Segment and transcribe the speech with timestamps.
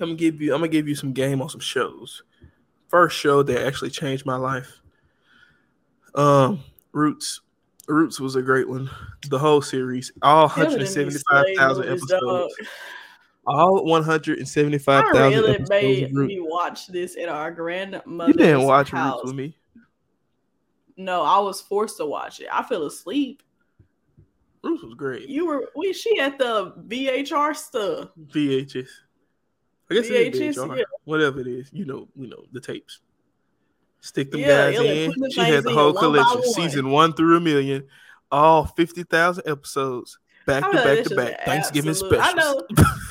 [0.00, 0.52] come give you.
[0.52, 2.22] I'm gonna give you some game on some shows.
[2.88, 4.80] First show that actually changed my life.
[6.14, 7.42] Um, Roots.
[7.86, 8.90] Roots was a great one.
[9.28, 12.54] The whole series, all 175,000 episodes.
[13.46, 15.70] All 175,000 I really episodes.
[15.70, 18.30] made me watch this in our grandmother.
[18.30, 19.16] You didn't watch house.
[19.16, 19.56] Roots with me.
[20.96, 22.48] No, I was forced to watch it.
[22.52, 23.42] I fell asleep.
[24.62, 25.28] Roots was great.
[25.28, 28.10] You were we she had the VHR stuff.
[28.28, 28.88] VHS.
[29.90, 30.78] I guess VHS, VHR.
[30.78, 30.84] Yeah.
[31.04, 33.00] Whatever it is, you know, you know the tapes.
[34.00, 35.30] Stick them yeah, guys in.
[35.30, 37.86] She had the whole collection, season one through a million,
[38.30, 41.44] all fifty thousand episodes, back to back to back.
[41.44, 42.22] Thanksgiving special.
[42.22, 42.62] I know.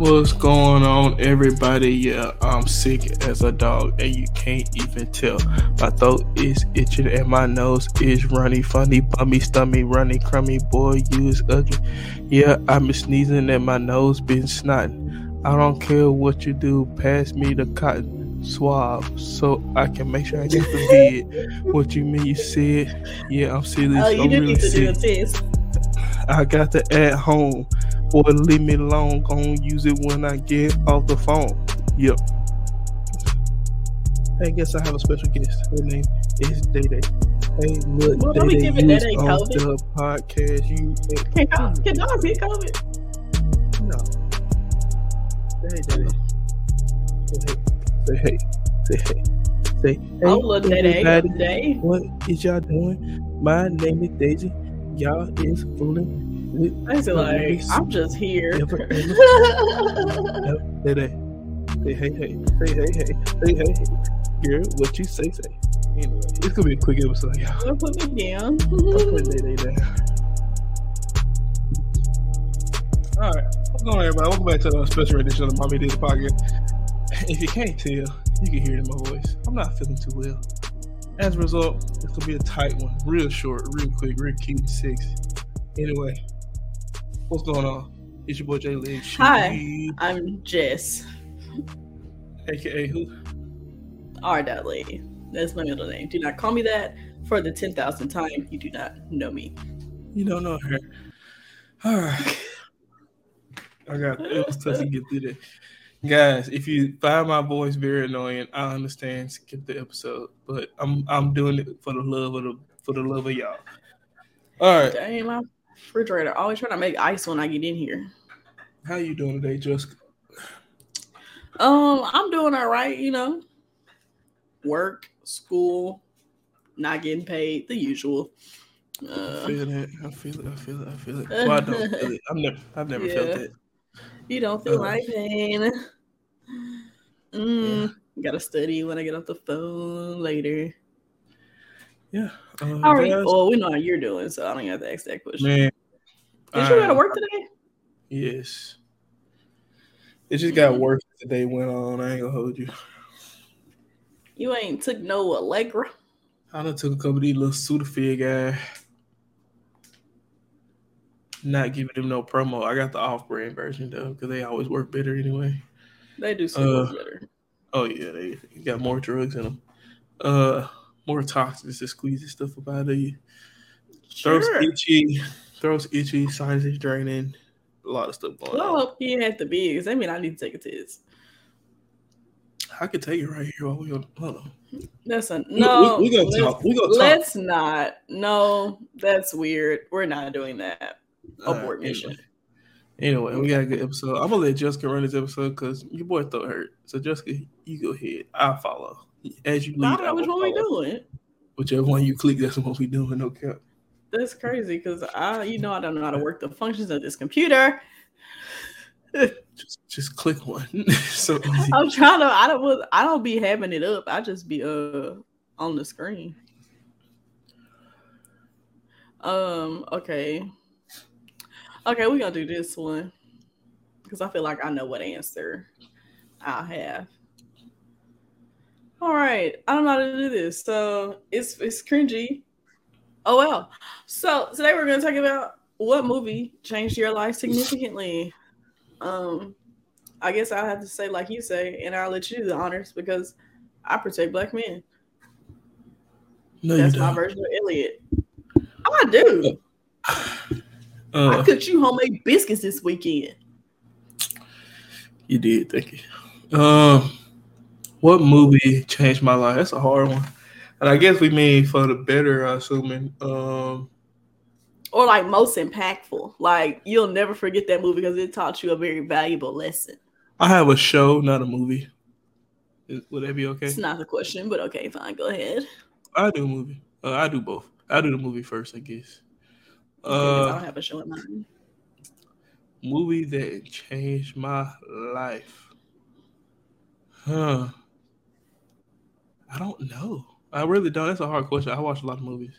[0.00, 1.92] What's going on, everybody?
[1.92, 5.38] Yeah, I'm sick as a dog, and you can't even tell.
[5.78, 10.58] My throat is itching, and my nose is runny, funny, bummy, stummy, runny, crummy.
[10.70, 11.76] Boy, you is ugly.
[12.30, 15.38] Yeah, I'm sneezing, and my nose been snotting.
[15.44, 20.24] I don't care what you do, pass me the cotton swab so I can make
[20.24, 21.62] sure I get the bed.
[21.74, 22.24] what you mean?
[22.24, 24.02] You said, yeah, I'm serious.
[24.02, 24.94] Oh, you I'm really need to sick.
[24.94, 25.44] do a test.
[26.26, 27.66] I got the at home.
[28.12, 31.54] Or leave me alone, gonna use it when I get off the phone.
[31.96, 32.18] Yep.
[34.44, 35.66] I guess I have a special guest.
[35.70, 36.02] Her name
[36.40, 37.00] is Day Day.
[37.60, 39.52] Hey, look, well, Day Day, you on COVID.
[39.52, 40.66] the podcast.
[40.68, 40.94] You
[41.34, 42.74] can y'all, can y'all see COVID?
[43.82, 43.98] No.
[45.62, 46.08] Hey, Day
[48.06, 48.16] Say hey.
[48.16, 48.38] Say hey.
[48.86, 49.22] Say hey.
[49.82, 50.00] Say hey.
[50.24, 51.74] Oh, look, Day Day.
[51.74, 52.98] What is y'all doing?
[53.42, 54.52] My name is Daisy.
[54.96, 56.29] Y'all is fooling
[56.60, 58.52] I feel like I'm just here.
[58.52, 58.66] Say
[60.84, 61.08] hey,
[61.82, 63.84] Say hey, hey, say hey, hey, say hey, hey.
[64.44, 65.58] Girl, what you say, say.
[65.96, 67.76] Anyway, it's gonna be a quick episode, y'all.
[67.76, 68.58] Put me down.
[68.58, 69.96] Put Day Day down.
[73.22, 74.28] All right, what's going on, everybody?
[74.28, 76.38] Welcome back to the special edition of the Mommy Did podcast.
[77.30, 78.04] If you can't tell, you
[78.44, 79.36] can hear it in my voice.
[79.46, 80.42] I'm not feeling too well.
[81.18, 84.68] As a result, it's gonna be a tight one, real short, real quick, real cute,
[84.68, 85.06] six.
[85.78, 86.14] Anyway,
[87.30, 87.92] What's going on?
[88.26, 89.00] It's your boy Jay Lee.
[89.16, 91.06] Hi, I'm Jess.
[92.48, 93.08] AKA who?
[94.24, 94.42] R.
[94.42, 95.04] Dudley.
[95.30, 96.08] That's my middle name.
[96.08, 96.96] Do not call me that
[97.28, 98.48] for the 10,000th time.
[98.50, 99.54] You do not know me.
[100.12, 100.78] You don't know her.
[101.84, 102.38] All right.
[103.88, 105.36] I got it was tough to get through that.
[106.04, 109.30] Guys, if you find my voice very annoying, I understand.
[109.30, 113.02] Skip the episode, but I'm I'm doing it for the love of the for the
[113.02, 113.58] love of y'all.
[114.60, 114.92] All right.
[114.92, 115.48] Damn,
[115.90, 116.36] refrigerator.
[116.36, 118.10] Always trying to make ice when I get in here.
[118.86, 119.96] How you doing today, Jessica?
[121.58, 122.96] Um, I'm doing all right.
[122.96, 123.42] You know,
[124.64, 126.02] work, school,
[126.76, 128.30] not getting paid, the usual.
[129.02, 129.90] Uh, I feel it.
[130.04, 130.46] I feel it.
[130.46, 130.88] I feel it.
[130.88, 131.28] I feel it.
[131.28, 132.20] Well, I don't feel it.
[132.30, 133.14] I've never, I've never yeah.
[133.14, 133.52] felt it.
[134.28, 135.72] You don't feel uh, my pain.
[137.32, 138.22] Mm, yeah.
[138.22, 140.74] Gotta study when I get off the phone later.
[142.12, 142.30] Yeah.
[142.60, 143.24] Um, are you?
[143.24, 145.46] Well, we know how you're doing, so I don't have to ask that question.
[145.46, 145.70] Man,
[146.52, 147.46] did you go to work today?
[148.08, 148.76] Yes.
[150.28, 150.80] It just got mm-hmm.
[150.80, 152.00] worse as the day went on.
[152.00, 152.68] I ain't gonna hold you.
[154.36, 155.90] You ain't took no Allegra.
[156.52, 158.58] I done took a couple of these little Sudafed guy.
[161.42, 162.64] Not giving them no promo.
[162.64, 165.62] I got the off-brand version though, because they always work better anyway.
[166.18, 167.22] They do so uh, better.
[167.72, 169.62] Oh yeah, they got more drugs in them.
[170.20, 170.66] Uh,
[171.06, 173.16] more toxins to squeeze the stuff up out of you.
[174.08, 174.42] Sure.
[174.42, 175.20] Throats itchy,
[175.60, 177.34] throats itchy, sinus draining,
[177.84, 178.76] a lot of stuff going well, on.
[178.76, 181.02] I hope you have to be because I mean I need to take a test.
[182.80, 184.06] I could take it right here while we on.
[184.18, 184.52] Hold on.
[185.10, 185.98] A no.
[185.98, 186.62] We, we, we gonna talk.
[186.62, 186.98] We gonna talk.
[186.98, 187.94] Let's not.
[188.08, 189.80] No, that's weird.
[189.90, 191.00] We're not doing that.
[191.46, 192.16] Abort right, mission.
[192.98, 193.32] Anyway.
[193.32, 194.16] anyway, we got a good episode.
[194.16, 196.70] I'm gonna let Jessica run this episode because your boy throat hurt.
[196.86, 197.32] So Jessica,
[197.64, 198.24] you go ahead.
[198.34, 199.06] I'll follow
[199.44, 199.94] as you lead.
[199.94, 201.00] I don't know which one we doing.
[201.56, 203.18] Whichever one you click, that's what we doing.
[203.18, 203.60] No cap.
[204.12, 207.02] That's crazy because I, you know, I don't know how to work the functions of
[207.02, 207.80] this computer.
[209.14, 210.66] just, just click one.
[210.90, 211.40] so
[211.72, 212.26] I'm trying to.
[212.26, 212.84] I don't.
[212.92, 214.04] I don't be having it up.
[214.06, 215.14] I just be uh
[215.58, 216.34] on the screen.
[219.20, 219.84] Um.
[219.92, 220.50] Okay.
[221.86, 223.12] Okay, we're gonna do this one
[224.02, 225.68] because I feel like I know what answer
[226.40, 227.06] I'll have.
[229.00, 232.42] All right, I don't know how to do this, so it's it's cringy.
[233.26, 233.70] Oh well.
[234.06, 238.32] So today we're gonna talk about what movie changed your life significantly.
[239.00, 239.54] Um,
[240.22, 242.54] I guess I'll have to say like you say, and I'll let you do the
[242.54, 243.34] honors because
[243.84, 244.82] I protect black men.
[246.62, 248.02] No, That's you my version of Elliot.
[248.86, 249.58] I do.
[250.04, 250.48] I
[251.12, 253.34] Uh, cooked you homemade biscuits this weekend.
[255.26, 255.70] you did.
[255.70, 256.58] Thank you.
[256.58, 257.10] Um,
[258.00, 259.56] what movie changed my life?
[259.56, 260.22] That's a hard one,
[260.80, 262.44] and I guess we mean for the better.
[262.46, 263.14] I'm assuming.
[263.20, 263.90] Um,
[264.92, 266.34] Or like most impactful.
[266.38, 269.96] Like you'll never forget that movie because it taught you a very valuable lesson.
[270.38, 271.88] I have a show, not a movie.
[272.88, 273.66] Is- Would that be okay?
[273.66, 275.14] It's not the question, but okay, fine.
[275.14, 275.66] Go ahead.
[276.16, 276.80] I do a movie.
[277.04, 277.66] Uh, I do both.
[277.88, 279.20] I do the movie first, I guess.
[280.02, 281.44] 'cause I Uh, don't have a show in mind.
[282.82, 284.66] movie that changed my
[285.14, 285.68] life.
[287.10, 287.68] Huh.
[289.52, 290.24] I don't know.
[290.52, 291.06] I really don't.
[291.08, 291.72] That's a hard question.
[291.72, 292.54] I watch a lot of movies.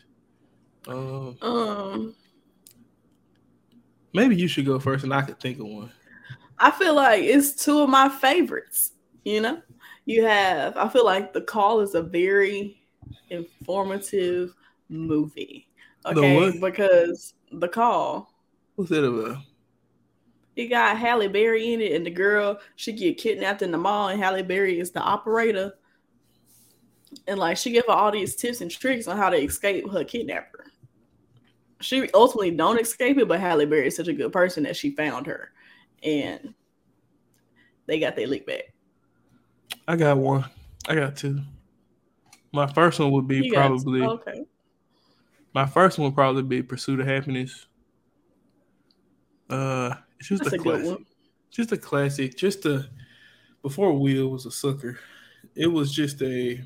[0.86, 2.14] Um, Um,
[4.12, 5.92] maybe you should go first, and I could think of one.
[6.58, 8.92] I feel like it's two of my favorites.
[9.24, 9.62] You know,
[10.04, 10.76] you have.
[10.76, 12.82] I feel like The Call is a very
[13.30, 14.54] informative
[14.88, 15.68] movie.
[16.10, 16.60] The Okay, what?
[16.60, 18.32] because The Call,
[18.74, 19.38] What's that about?
[20.56, 24.08] it got Halle Berry in it, and the girl she get kidnapped in the mall,
[24.08, 25.74] and Halle Berry is the operator,
[27.26, 30.04] and like she gave her all these tips and tricks on how to escape her
[30.04, 30.66] kidnapper.
[31.80, 34.90] She ultimately don't escape it, but Halle Berry is such a good person that she
[34.94, 35.50] found her,
[36.02, 36.54] and
[37.86, 38.72] they got their lick back.
[39.88, 40.44] I got one.
[40.88, 41.40] I got two.
[42.52, 44.44] My first one would be You probably okay.
[45.54, 47.66] my first one would probably be Pursuit of Happiness.
[49.50, 50.86] Uh, it's just That's a a classic.
[50.86, 51.06] one.
[51.50, 52.36] just a classic.
[52.36, 52.88] Just a
[53.62, 54.98] before Will was a sucker.
[55.54, 56.62] It was just a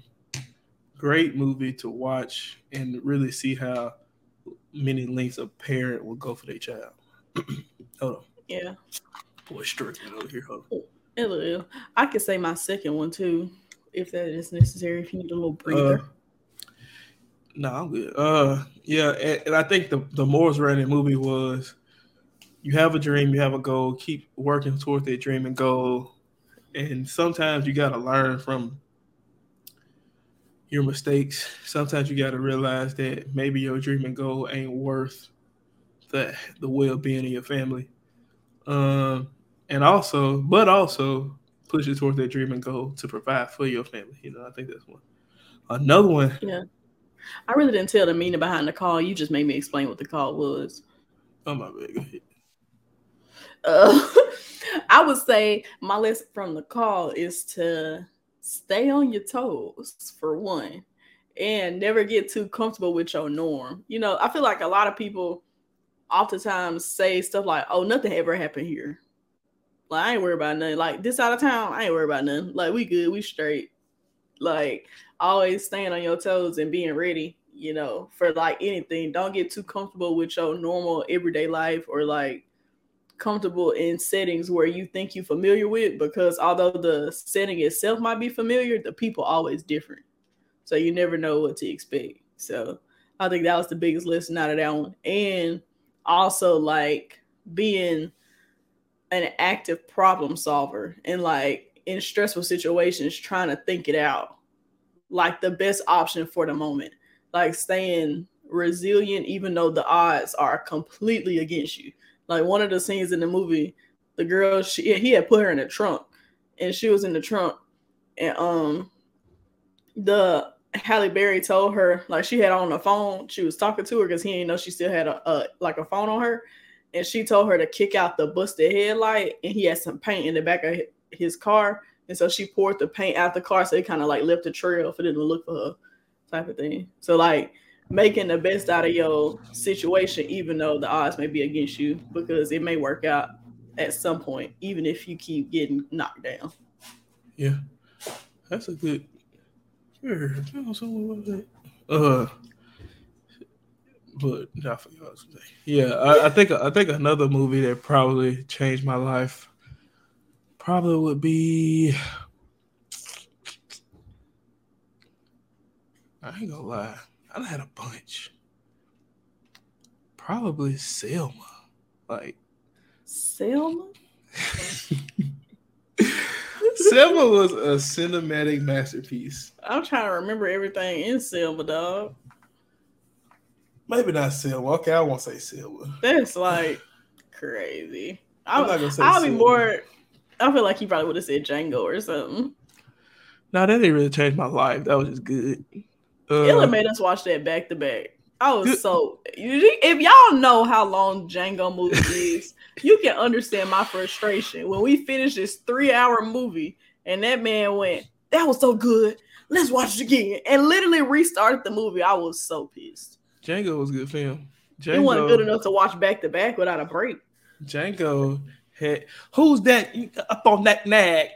[0.98, 3.94] great movie to watch and really see how
[4.72, 6.92] many lengths a parent will go for their child.
[8.00, 8.74] Hold on, Yeah,
[9.48, 10.42] boy, struggling over here.
[10.42, 10.82] Hold on.
[11.16, 11.66] will.
[11.96, 13.50] I could say my second one too,
[13.92, 15.00] if that is necessary.
[15.00, 16.00] If you need a little breather.
[16.00, 16.04] Uh,
[17.54, 18.12] no, I'm good.
[18.16, 21.74] Uh, yeah, and, and I think the the morals around that movie was
[22.62, 26.12] you have a dream, you have a goal, keep working towards that dream and goal,
[26.74, 28.78] and sometimes you got to learn from
[30.68, 31.48] your mistakes.
[31.64, 35.28] Sometimes you got to realize that maybe your dream and goal ain't worth
[36.10, 37.88] the the well being of your family.
[38.66, 39.28] Um,
[39.68, 41.36] and also, but also
[41.68, 44.18] push it towards that dream and goal to provide for your family.
[44.22, 45.00] You know, I think that's one.
[45.68, 46.38] Another one.
[46.42, 46.62] Yeah.
[47.48, 49.00] I really didn't tell the meaning behind the call.
[49.00, 50.82] You just made me explain what the call was.
[51.46, 52.20] Oh my bad.
[53.64, 54.08] Uh,
[54.88, 58.06] I would say my lesson from the call is to
[58.46, 60.84] stay on your toes for one,
[61.38, 63.84] and never get too comfortable with your norm.
[63.88, 65.42] You know, I feel like a lot of people
[66.10, 69.00] oftentimes say stuff like, "Oh, nothing ever happened here."
[69.88, 70.76] Like I ain't worried about nothing.
[70.76, 72.52] Like this out of town, I ain't worried about nothing.
[72.54, 73.70] Like we good, we straight.
[74.40, 74.86] Like
[75.20, 77.36] always staying on your toes and being ready.
[77.54, 79.12] You know, for like anything.
[79.12, 82.44] Don't get too comfortable with your normal everyday life or like
[83.18, 88.20] comfortable in settings where you think you're familiar with because although the setting itself might
[88.20, 90.02] be familiar, the people always different.
[90.64, 92.18] So you never know what to expect.
[92.36, 92.78] So
[93.18, 94.94] I think that was the biggest lesson out of that one.
[95.04, 95.62] And
[96.04, 97.20] also like
[97.54, 98.12] being
[99.10, 104.36] an active problem solver and like in stressful situations trying to think it out.
[105.08, 106.92] Like the best option for the moment.
[107.32, 111.92] Like staying resilient even though the odds are completely against you
[112.28, 113.74] like one of the scenes in the movie,
[114.16, 116.02] the girl she he had put her in a trunk,
[116.58, 117.54] and she was in the trunk,
[118.18, 118.90] and um,
[119.96, 123.28] the Halle Berry told her like she had on the phone.
[123.28, 125.78] She was talking to her because he didn't know she still had a, a like
[125.78, 126.42] a phone on her,
[126.94, 130.26] and she told her to kick out the busted headlight, and he had some paint
[130.26, 130.80] in the back of
[131.12, 134.08] his car, and so she poured the paint out the car, so it kind of
[134.08, 135.74] like left a trail for them to look for her,
[136.30, 136.88] type of thing.
[137.00, 137.52] So like
[137.88, 141.96] making the best out of your situation, even though the odds may be against you,
[142.12, 143.30] because it may work out
[143.78, 146.52] at some point, even if you keep getting knocked down.
[147.36, 147.56] Yeah,
[148.48, 149.04] that's a good.
[150.00, 150.36] Sure.
[151.88, 152.26] Uh,
[154.20, 154.48] but.
[155.64, 159.48] Yeah, I, I think I think another movie that probably changed my life
[160.58, 161.94] probably would be.
[166.22, 166.98] I ain't gonna lie,
[167.36, 168.32] I had a bunch.
[170.16, 171.32] Probably Selma,
[172.08, 172.36] like
[173.04, 173.88] Selma?
[176.76, 179.52] Selma was a cinematic masterpiece.
[179.62, 182.14] I'm trying to remember everything in Selma, dog.
[183.86, 184.72] Maybe not Selma.
[184.72, 185.98] Okay, I won't say Selma.
[186.02, 186.80] That's like
[187.32, 188.20] crazy.
[188.46, 189.82] I'm I'll, not gonna say I'll be more.
[190.40, 192.54] I feel like he probably would have said Django or something.
[193.52, 194.84] No, that didn't really change my life.
[194.84, 195.64] That was just good.
[196.30, 198.10] Uh, Ella made us watch that back to back.
[198.40, 198.78] I was Good.
[198.78, 199.20] so.
[199.34, 205.04] If y'all know how long Django movie is, you can understand my frustration when we
[205.04, 209.16] finished this three-hour movie and that man went, "That was so good.
[209.48, 212.02] Let's watch it again," and literally restarted the movie.
[212.02, 213.18] I was so pissed.
[213.42, 214.48] Django was a good film.
[214.84, 217.18] It wasn't good enough to watch back to back without a break.
[217.64, 218.40] Django
[218.78, 219.94] had who's that
[220.28, 221.28] up on that nag?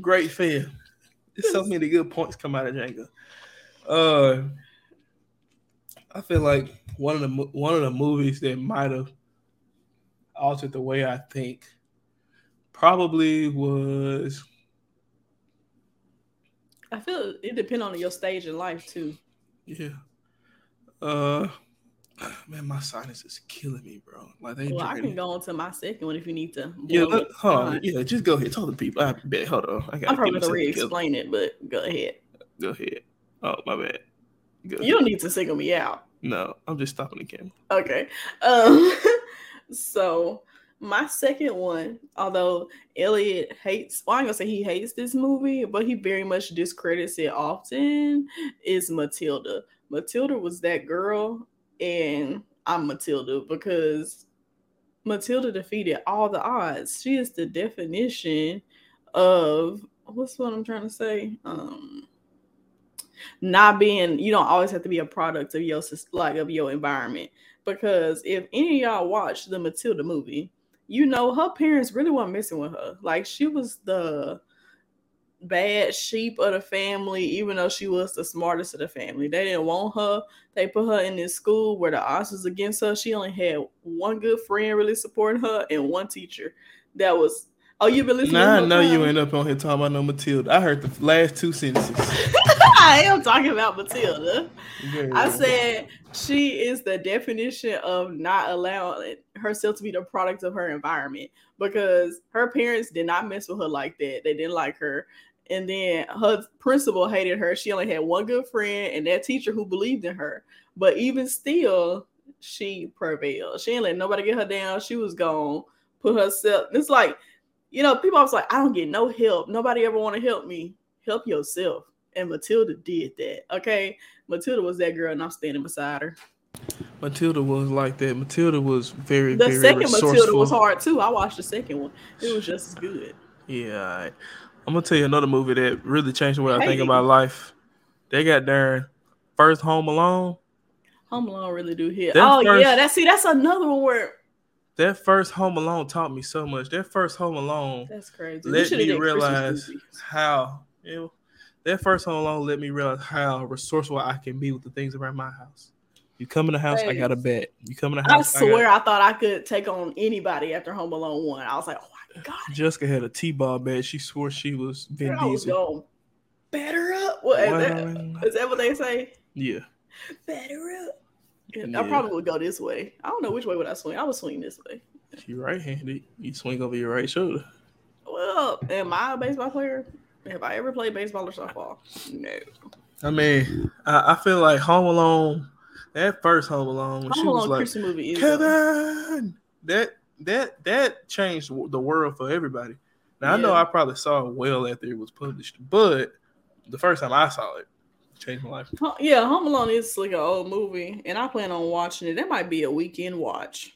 [0.00, 0.70] Great film.
[1.34, 3.08] There's so many good points come out of Django.
[3.88, 4.42] Uh,
[6.14, 6.68] I feel like
[6.98, 9.12] one of the one of the movies that might have
[10.36, 11.66] altered the way I think
[12.72, 14.44] probably was
[16.90, 19.16] I feel it depends on your stage in life too.
[19.66, 19.88] yeah.
[21.00, 21.48] Uh,
[22.48, 24.28] man, my sinus is killing me, bro.
[24.40, 26.74] Like they Well, I can go on to my second one if you need to.
[26.86, 27.80] Yeah, let, hold on.
[27.82, 28.52] Yeah, just go ahead.
[28.52, 29.02] Tell the people.
[29.02, 29.46] I bet.
[29.48, 29.84] Hold on.
[29.92, 32.16] I got I'm probably gonna re-explain it, but go ahead.
[32.60, 33.02] Go ahead.
[33.42, 33.98] Oh, my bad.
[34.66, 36.04] Go You don't need to single me out.
[36.22, 37.52] No, I'm just stopping the camera.
[37.70, 38.08] Okay.
[38.42, 38.92] Um
[39.70, 40.42] so
[40.80, 45.86] my second one, although Elliot hates well, I'm gonna say he hates this movie, but
[45.86, 48.28] he very much discredits it often,
[48.64, 49.62] is Matilda.
[49.90, 51.46] Matilda was that girl,
[51.80, 54.26] and I'm Matilda because
[55.04, 57.00] Matilda defeated all the odds.
[57.00, 58.60] She is the definition
[59.14, 61.32] of what's what I'm trying to say?
[61.44, 62.08] Um
[63.40, 65.82] not being you don't always have to be a product of your
[66.12, 67.30] like of your environment
[67.68, 70.50] because if any of y'all watch the Matilda movie,
[70.86, 72.96] you know her parents really weren't messing with her.
[73.02, 74.40] Like she was the
[75.42, 79.28] bad sheep of the family, even though she was the smartest of the family.
[79.28, 80.22] They didn't want her.
[80.54, 82.96] They put her in this school where the odds was against her.
[82.96, 86.54] She only had one good friend really supporting her and one teacher
[86.96, 87.48] that was.
[87.80, 88.34] Oh, you've been listening.
[88.34, 89.08] Now I know whole you time?
[89.08, 90.52] end up on here talking about no Matilda.
[90.52, 91.96] I heard the last two sentences.
[92.80, 94.50] I am talking about Matilda.
[95.12, 100.54] I said she is the definition of not allowing herself to be the product of
[100.54, 101.30] her environment
[101.60, 104.22] because her parents did not mess with her like that.
[104.24, 105.06] They didn't like her.
[105.48, 107.54] And then her principal hated her.
[107.54, 110.42] She only had one good friend and that teacher who believed in her.
[110.76, 112.06] But even still,
[112.40, 113.60] she prevailed.
[113.60, 114.80] She didn't let nobody get her down.
[114.80, 115.62] She was gone,
[116.02, 116.68] put herself.
[116.72, 117.16] It's like,
[117.70, 119.48] you know, people always like, I don't get no help.
[119.48, 120.74] Nobody ever want to help me.
[121.06, 121.84] Help yourself.
[122.16, 123.44] And Matilda did that.
[123.56, 123.98] Okay.
[124.28, 126.16] Matilda was that girl, and I'm standing beside her.
[127.00, 128.16] Matilda was like that.
[128.16, 130.10] Matilda was very, The very second resourceful.
[130.10, 131.00] Matilda was hard too.
[131.00, 131.92] I watched the second one.
[132.20, 133.14] It was just as good.
[133.46, 134.12] Yeah, right.
[134.66, 137.54] I'm gonna tell you another movie that really changed the way I think about life.
[138.10, 138.90] They got there
[139.36, 140.36] first Home Alone.
[141.10, 142.10] Home Alone really do hit.
[142.10, 144.14] Oh, that oh first- yeah, that's see, that's another one where
[144.78, 146.68] That first Home Alone taught me so much.
[146.70, 148.48] That first Home Alone that's crazy.
[148.48, 149.68] Let me realize
[150.00, 151.12] how you know,
[151.64, 154.94] that first Home Alone let me realize how resourceful I can be with the things
[154.94, 155.72] around my house.
[156.18, 157.52] You come in the house, I got a bet.
[157.64, 160.54] You come in the house, I, swear got, I thought I could take on anybody
[160.54, 161.44] after Home Alone one.
[161.44, 163.84] I was like, oh my god, Jessica had a T-ball bet.
[163.84, 165.56] She swore she was Vin I was Diesel.
[165.56, 165.82] going
[166.52, 167.18] better up.
[167.22, 167.84] What is that?
[167.84, 169.14] Well, Is that what they say?
[169.34, 169.58] yeah,
[170.24, 171.02] Better up.
[171.54, 171.80] Yeah, Yeah.
[171.80, 172.94] I probably would go this way.
[173.02, 173.98] I don't know which way would I swing.
[173.98, 174.80] I would swing this way.
[175.26, 176.02] You're right-handed.
[176.18, 177.44] You swing over your right shoulder.
[178.06, 179.86] Well, am I a baseball player?
[180.30, 181.78] Have I ever played baseball or softball?
[182.12, 182.30] No.
[183.02, 185.48] I mean, I, I feel like Home Alone,
[185.94, 188.18] that first Home Alone, when she Home was Alone like, Christmas movie is.
[188.18, 192.74] Kevin, that that that changed the world for everybody.
[193.20, 196.12] Now I know I probably saw it well after it was published, but
[196.68, 197.68] the first time I saw it, it
[198.18, 198.68] changed my life.
[199.00, 202.14] Yeah, Home Alone is like an old movie, and I plan on watching it.
[202.14, 203.74] That might be a weekend watch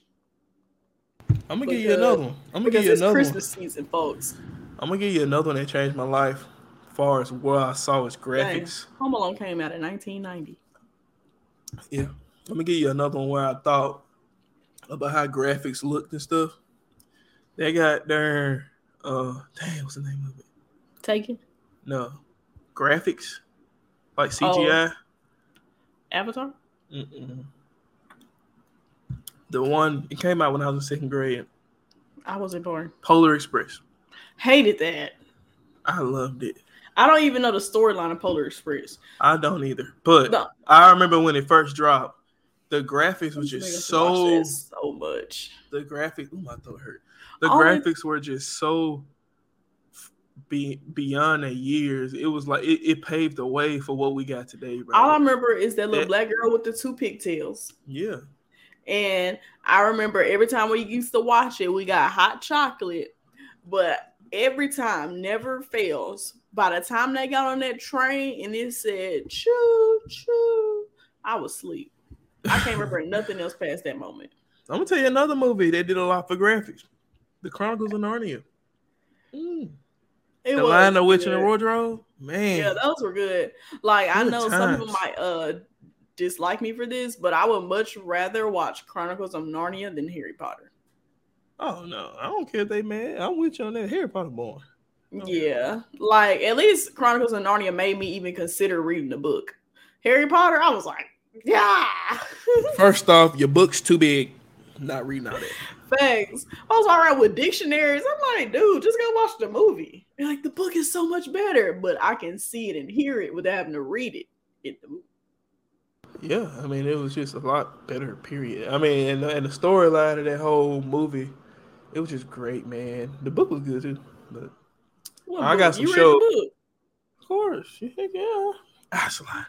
[1.49, 2.35] I'm gonna give you another one.
[2.55, 3.65] I'm gonna give you it's another Christmas one.
[3.65, 4.35] season, folks.
[4.79, 6.45] I'm gonna give you another one that changed my life.
[6.91, 10.59] As far as what I saw as graphics, Home Alone came out in 1990.
[11.91, 12.07] yeah.
[12.49, 14.03] Let me give you another one where I thought
[14.91, 16.59] about how graphics looked and stuff.
[17.57, 18.67] They got their
[19.05, 20.47] uh, damn, what's the name of it?
[21.03, 21.39] Taken
[21.85, 22.13] No,
[22.75, 23.41] graphics
[24.17, 24.89] like CGI.
[24.89, 24.93] Oh.
[26.13, 26.53] Avatar.
[26.93, 27.45] Mm-mm.
[29.51, 31.45] The one it came out when I was in second grade.
[32.25, 32.93] I wasn't born.
[33.03, 33.81] Polar Express.
[34.39, 35.13] Hated that.
[35.85, 36.57] I loved it.
[36.97, 38.99] I don't even know the storyline of Polar Express.
[39.21, 40.49] I don't either, but No.
[40.67, 42.19] I remember when it first dropped.
[42.69, 44.43] The graphics was Niggas just so.
[44.45, 45.51] so much.
[45.71, 46.33] The graphics.
[46.33, 47.03] Ooh, my throat hurt.
[47.41, 49.05] The Only- graphics were just so
[50.53, 52.13] be, beyond their years.
[52.13, 54.95] It was like it, it paved the way for what we got today, bro.
[54.97, 57.73] All I remember is that little That- black girl with the two pigtails.
[57.87, 58.17] yeah,
[58.87, 63.17] And I remember every time we used to watch it, we got hot chocolate.
[63.69, 68.75] But every time, never fails, by the time they got on that train and it
[68.75, 70.87] said choo choo,
[71.25, 71.91] I was asleep.
[72.45, 74.31] I can't remember nothing else past that moment.
[74.69, 76.83] I'm gonna tell you another movie they did a lot for graphics.
[77.41, 78.43] The Chronicles of Narnia.
[79.35, 79.71] Mm.
[80.45, 81.41] It the was Lion, the Witch, and the.
[81.41, 82.03] Wardrobe.
[82.19, 83.53] Man, Yeah, those were good.
[83.83, 85.55] Like I Good know some people might uh
[86.17, 90.33] dislike me for this, but I would much rather watch Chronicles of Narnia than Harry
[90.33, 90.71] Potter.
[91.59, 93.19] oh no, I don't care if they mad.
[93.19, 93.91] I'm with you on that.
[93.91, 94.59] Harry Potter boy.
[95.11, 99.55] Yeah, like at least Chronicles of Narnia made me even consider reading the book.
[100.05, 101.07] Harry Potter, I was like,
[101.45, 101.87] yeah.
[102.77, 104.33] First off, your book's too big.
[104.79, 105.53] Not reading all that.
[105.99, 106.47] Thanks.
[106.71, 108.03] I was all right with dictionaries.
[108.09, 110.07] I'm like, dude, just go watch the movie.
[110.19, 113.35] Like the book is so much better, but I can see it and hear it
[113.35, 114.27] without having to read it
[114.65, 115.03] in the movie.
[116.21, 118.15] Yeah, I mean, it was just a lot better.
[118.17, 118.73] Period.
[118.73, 121.29] I mean, and, and the storyline of that whole movie,
[121.93, 123.11] it was just great, man.
[123.23, 123.99] The book was good too,
[124.31, 124.51] but
[125.27, 126.53] What I got some you show- the book?
[127.23, 128.53] of course, yeah, yeah.
[128.93, 129.47] Aslan,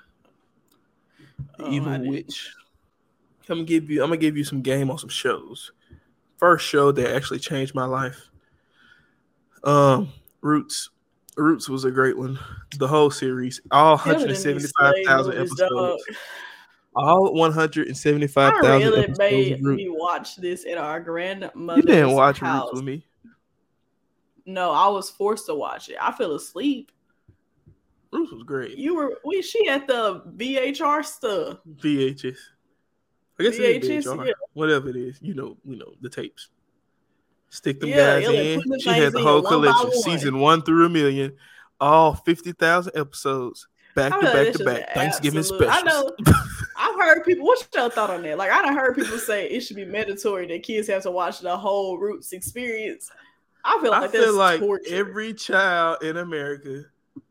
[1.57, 2.53] the Oh, evil witch.
[3.45, 4.01] Come give you.
[4.01, 5.73] I'm gonna give you some game on some shows.
[6.43, 8.29] First show that actually changed my life.
[9.63, 10.89] Um, Roots.
[11.37, 12.37] Roots was a great one.
[12.77, 15.69] The whole series, all Killing in these 175,000 slave movies, dog.
[15.71, 16.17] episodes.
[16.97, 19.19] All I 175,000 really episodes.
[19.19, 22.63] made me watch this at our grandmother's You didn't watch house.
[22.65, 23.05] Roots with me.
[24.45, 25.95] No, I was forced to watch it.
[26.01, 26.91] I fell asleep.
[28.11, 28.77] Roots was great.
[28.77, 31.59] You were we she at the VHR stuff.
[31.77, 32.35] VHS.
[33.47, 34.25] I guess it is VHS, VHR.
[34.27, 34.33] yeah.
[34.53, 36.49] Whatever it is, you know, you know the tapes.
[37.49, 38.59] Stick them Yeah, guys in.
[38.65, 40.01] the She had the whole collection, one.
[40.01, 41.35] season one through a million,
[41.79, 44.93] all fifty thousand episodes, back I to back to back.
[44.93, 46.11] Thanksgiving absolute- I specials.
[46.25, 46.33] know.
[46.75, 47.45] I've heard people.
[47.45, 48.37] What's your thought on that?
[48.39, 51.39] Like, I done heard people say it should be mandatory that kids have to watch
[51.41, 53.11] the whole Roots experience.
[53.63, 54.83] I feel like I that's feel like torture.
[54.95, 56.83] every child in America,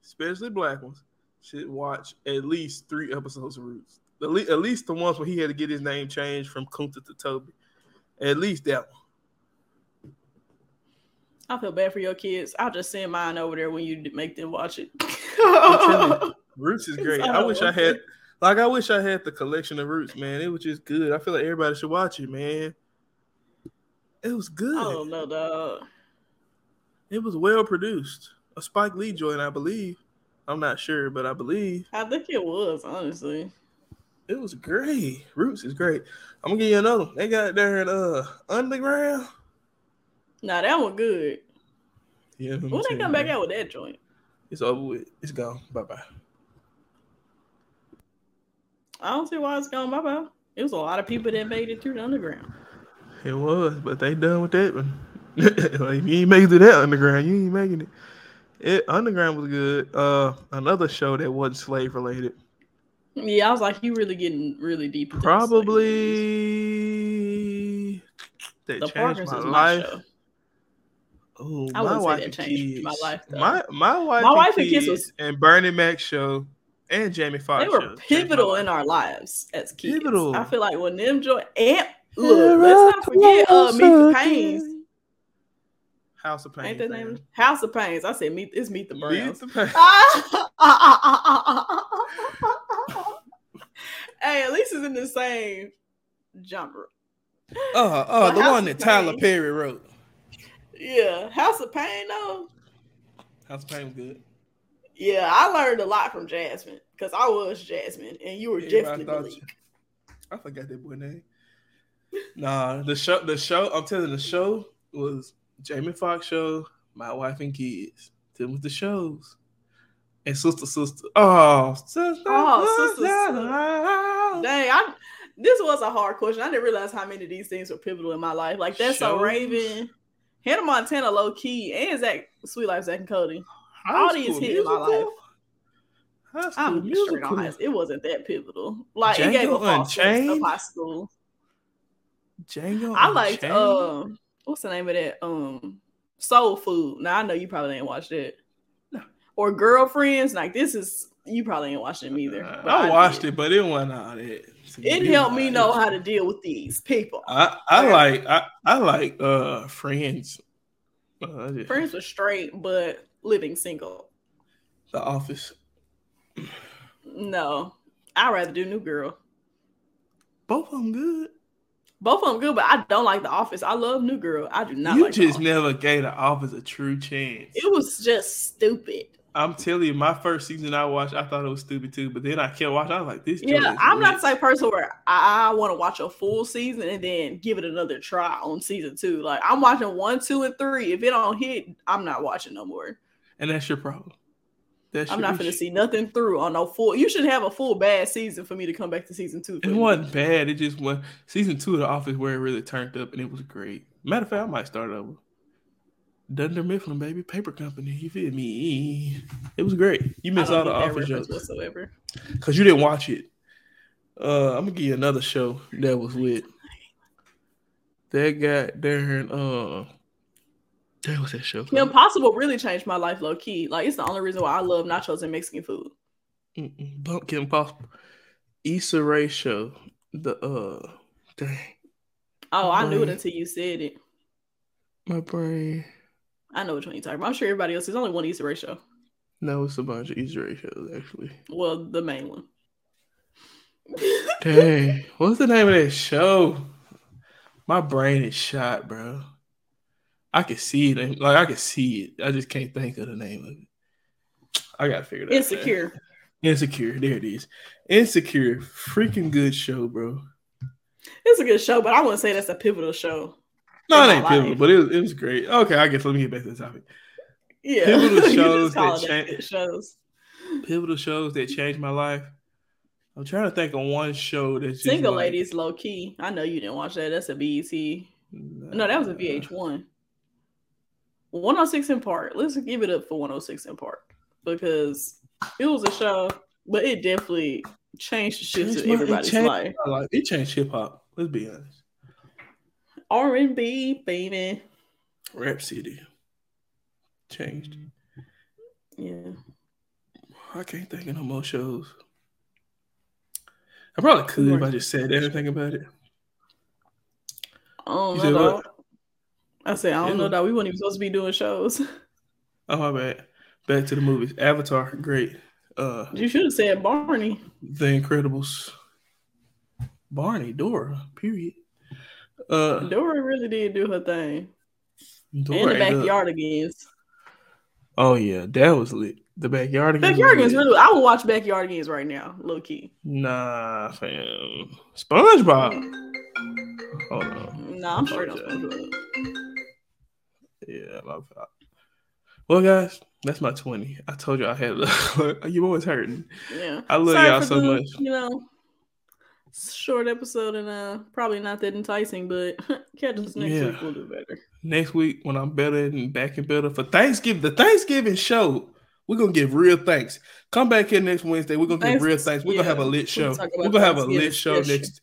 [0.04, 1.02] especially black ones,
[1.42, 3.98] should watch at least three episodes of Roots.
[4.22, 6.66] At least, at least the ones where he had to get his name changed from
[6.66, 7.52] Kunta to Toby.
[8.20, 10.12] At least that one.
[11.48, 12.54] I feel bad for your kids.
[12.58, 14.90] I'll just send mine over there when you make them watch it.
[15.38, 17.20] You, Roots is great.
[17.20, 18.00] all I wish I had,
[18.40, 20.40] like, I wish I had the collection of Roots, man.
[20.40, 21.12] It was just good.
[21.12, 22.74] I feel like everybody should watch it, man.
[24.22, 24.78] It was good.
[24.78, 25.80] I don't know, dog.
[27.10, 28.30] It was well produced.
[28.56, 29.98] A Spike Lee joint, I believe.
[30.48, 33.50] I'm not sure, but I believe I think it was honestly.
[34.32, 35.26] It was great.
[35.34, 36.02] Roots is great.
[36.42, 37.04] I'm gonna give you another.
[37.04, 37.14] one.
[37.14, 39.28] They got there in uh underground.
[40.42, 41.40] Nah, that one good.
[42.38, 42.56] Yeah.
[42.56, 43.98] When they come back out with that joint?
[44.50, 45.08] It's over with.
[45.20, 45.60] It's gone.
[45.72, 46.02] Bye bye.
[49.00, 49.90] I don't see why it's gone.
[49.90, 50.26] Bye bye.
[50.56, 52.52] It was a lot of people that made it through the underground.
[53.24, 55.00] It was, but they done with that one.
[55.36, 57.88] like, if you ain't making it that underground, you ain't making it.
[58.60, 59.94] It underground was good.
[59.94, 62.34] Uh, another show that wasn't slave related.
[63.14, 65.08] Yeah, I was like, you really getting really deep.
[65.12, 65.82] into this, like, Probably
[68.66, 69.86] that the changed Parkers my is my life.
[69.86, 70.00] show.
[71.40, 72.84] Oh, I my wife and changed kids.
[72.84, 73.38] my life, though.
[73.38, 76.46] My my wife, My and Wife and kids Kids was- and Bernie Mac show
[76.88, 79.98] and Jamie Foxx They were show pivotal in our lives as kids.
[79.98, 80.36] Pivotal.
[80.36, 84.68] I feel like when them joy and look, let's not forget uh, Meet the Paynes.
[86.22, 86.66] House of Payne.
[86.66, 87.18] Ain't that name?
[87.32, 88.04] House of Paynes.
[88.04, 88.50] I said meet.
[88.54, 89.40] It's Meet the Meet Browns.
[89.40, 89.72] the Pain.
[94.22, 95.70] hey, at least it's in the same
[96.46, 96.84] genre.
[97.74, 99.16] Oh, oh, But the House one that Tyler.
[99.18, 99.84] Perry wrote.
[100.78, 102.48] Yeah, House of Payne though.
[103.48, 104.22] House of Payne was good.
[104.94, 108.96] Yeah, I learned a lot from Jasmine because I was Jasmine, and you were Yeah,
[108.96, 109.32] Malik.
[110.30, 111.22] I forgot that boy name.
[112.36, 113.70] Nah, the show, the show.
[113.72, 118.10] I'm telling you, the show was Jamie Foxx show, My Wife and Kids.
[118.38, 119.36] Them was the shows,
[120.24, 121.08] and Sister Sister.
[121.16, 124.11] Oh, sister, Oh, Sister, sister.
[124.40, 124.94] Dang, I
[125.36, 126.42] this was a hard question.
[126.42, 128.58] I didn't realize how many of these things were pivotal in my life.
[128.58, 129.22] Like that's so Shows.
[129.22, 129.90] Raven,
[130.44, 133.44] Hannah Montana, low key, and Zack, Suite Life, Zack and Cody.
[133.84, 135.06] High all these hit in my life.
[136.56, 137.52] I'm straight on high.
[137.60, 138.86] It wasn't that pivotal.
[138.94, 141.10] Like it gave a Django false sense of high school.
[142.46, 142.94] Django.
[142.96, 143.52] I liked Unchained?
[143.52, 145.24] um what's the name of that?
[145.24, 145.80] Um
[146.18, 147.00] Soul Food.
[147.00, 148.34] Now I know you probably ain't watched that.
[148.90, 149.02] No.
[149.36, 150.34] Or girlfriends.
[150.34, 152.42] Like this is you probably ain't watched them either.
[152.64, 154.44] But I watched it, but it wasn't all that.
[154.78, 157.22] It helped me know how to deal with these people.
[157.28, 160.40] I, I like I, I like uh friends.
[161.22, 164.08] Uh, I just- Friends was straight, but living single.
[164.92, 165.52] the office.
[167.04, 167.74] No,
[168.16, 169.16] I'd rather do New Girl.
[170.46, 171.30] Both of them good.
[172.00, 173.62] Both of them good, but I don't like The Office.
[173.62, 174.48] I love New Girl.
[174.50, 177.50] I do not you like just never gave the office a true chance.
[177.54, 179.06] It was just stupid.
[179.34, 182.10] I'm telling you, my first season I watched, I thought it was stupid too.
[182.10, 182.92] But then I kept watching.
[182.92, 183.40] I was like, this.
[183.42, 186.88] Yeah, I'm not the type of person where I, want to watch a full season
[186.88, 189.22] and then give it another try on season two.
[189.22, 190.92] Like I'm watching one, two, and three.
[190.92, 192.98] If it don't hit, I'm not watching no more.
[193.38, 194.12] and that's your problem.
[194.92, 196.94] That's I'm your not gonna see nothing through on no full.
[196.94, 199.58] You should have a full bad season for me to come back to season two.
[199.62, 200.50] It wasn't bad.
[200.50, 203.30] It just went season two of The Office where it really turned up, and it
[203.30, 203.86] was great.
[204.04, 205.14] Matter of fact, I might start over.
[206.34, 207.90] Dunder Mifflin, baby, paper company.
[207.92, 209.22] You feel me?
[209.56, 210.14] It was great.
[210.22, 211.90] You missed all the Office jokes whatsoever.
[212.32, 213.26] because you didn't watch it.
[214.20, 216.44] Uh, I'm gonna give you another show that was lit.
[218.10, 219.30] That got Darren.
[219.30, 219.90] Uh,
[221.04, 221.64] that was that show.
[221.64, 221.92] Kim called?
[221.92, 223.68] Possible really changed my life low key.
[223.68, 225.88] Like it's the only reason why I love nachos and Mexican food.
[226.56, 227.50] Mm-mm, Bump Kim
[228.64, 229.72] Issa Rae show.
[230.12, 230.90] The uh,
[231.38, 231.58] dang,
[232.52, 233.96] Oh, I knew it until you said it.
[235.06, 235.86] my brain.
[236.54, 237.28] I know which one you're talking about.
[237.28, 237.86] I'm sure everybody else.
[237.86, 238.78] There's only one Issa Rae show.
[239.40, 241.32] No, it's a bunch of Issa Rae shows actually.
[241.48, 242.44] Well, the main one.
[244.42, 246.64] Dang, what's the name of that show?
[247.66, 249.22] My brain is shot, bro.
[250.34, 252.24] I can see it, like I can see it.
[252.24, 254.62] I just can't think of the name of it.
[254.78, 255.36] I gotta figure it out.
[255.36, 255.92] Insecure.
[256.42, 256.98] Insecure.
[256.98, 257.46] There it is.
[257.88, 258.56] Insecure.
[258.56, 260.20] Freaking good show, bro.
[261.24, 263.36] It's a good show, but I wouldn't say that's a pivotal show.
[263.92, 264.58] No, it ain't pivotal, life.
[264.58, 265.46] but it was, it was great.
[265.48, 266.82] Okay, I guess let me get back to the topic.
[267.62, 269.96] Yeah, Pivotal shows that change- shows.
[270.64, 272.22] Pivotal shows that changed my life.
[273.16, 276.16] I'm trying to think of one show that Single like- ladies, low key.
[276.18, 277.10] I know you didn't watch that.
[277.10, 277.72] That's a BET.
[278.32, 279.84] No, that was a VH1.
[281.30, 282.32] 106 & Park.
[282.34, 285.18] Let's give it up for 106 & Park because
[285.58, 286.30] it was a show,
[286.66, 287.64] but it definitely
[287.98, 289.74] changed the shit to everybody's life.
[289.86, 290.08] life.
[290.10, 291.04] It changed hip hop.
[291.16, 291.81] Let's be honest.
[293.12, 294.62] R and B, baby.
[295.34, 296.00] Rap City
[297.30, 297.76] changed.
[298.96, 299.32] Yeah,
[300.54, 301.86] I can't think of no more shows.
[303.98, 305.82] I probably could if I just said anything about it.
[307.86, 308.56] I don't You know.
[308.56, 308.70] said.
[309.64, 310.24] I said I don't Yeah.
[310.24, 311.80] know that we weren't even supposed to be doing shows.
[312.68, 313.26] Oh my bad.
[313.66, 314.32] Back to the movies.
[314.38, 315.36] Avatar, great.
[315.76, 317.40] Uh, You should have said Barney.
[317.60, 318.70] The Incredibles.
[320.10, 321.54] Barney, Dora, period.
[322.50, 324.48] Uh, Dora really did do her thing
[325.42, 326.84] Dora in the Backyardigans.
[327.96, 329.18] Oh yeah, that was lit.
[329.36, 330.00] The Backyardigans.
[330.02, 330.76] Backyard games really.
[330.76, 332.92] I would watch Backyardigans right now, low key.
[333.04, 334.76] Nah, fam.
[334.96, 335.72] SpongeBob.
[337.10, 337.80] Hold on.
[337.80, 338.38] Nah, I'm on Apologize.
[338.46, 338.90] SpongeBob.
[340.68, 341.00] Yeah.
[342.48, 343.98] Well, guys, that's my twenty.
[344.06, 344.76] I told you I had.
[345.50, 346.24] you always hurting.
[346.54, 347.86] Yeah, I love Sorry y'all so the, much.
[347.98, 348.42] You know,
[349.54, 352.56] short episode and uh, probably not that enticing, but
[352.98, 353.66] catch us next Yeah.
[353.66, 353.80] week.
[353.82, 354.38] We'll do better.
[354.62, 358.70] Next week when I'm better and back and better for Thanksgiving, the Thanksgiving show,
[359.06, 360.20] we're gonna give real thanks.
[360.50, 361.56] Come back here next Wednesday.
[361.56, 362.44] We're gonna give Thanks- real thanks.
[362.44, 363.34] We're gonna have a lit show.
[363.56, 365.00] We're gonna have a lit show next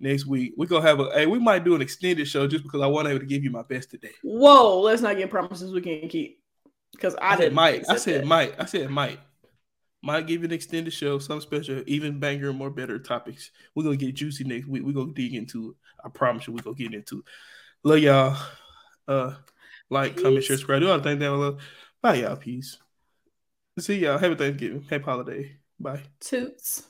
[0.00, 0.54] next week.
[0.56, 3.06] We're gonna have a hey, we might do an extended show just because I want
[3.08, 4.10] to give you my best today.
[4.22, 6.40] Whoa, let's not get promises we can't keep.
[6.92, 7.54] Because I, I, said didn't.
[7.54, 7.84] might.
[7.90, 8.26] I said that.
[8.26, 8.54] might.
[8.58, 9.18] I said might.
[10.04, 13.50] Might give you an extended show, some special, even banger, more better topics.
[13.74, 14.82] We're gonna get juicy next week.
[14.84, 15.76] We're gonna dig into it.
[16.04, 17.24] I promise you, we're gonna get into it.
[17.82, 18.36] Love y'all.
[19.08, 19.34] Uh
[19.90, 20.60] like, comment, share, Peace.
[20.60, 20.80] subscribe.
[20.80, 21.58] Do all the things down below.
[22.02, 22.36] Bye, y'all.
[22.36, 22.78] Peace.
[23.78, 24.18] See y'all.
[24.18, 24.82] Happy Thanksgiving.
[24.88, 25.56] Happy holiday.
[25.80, 26.02] Bye.
[26.20, 26.84] Toots.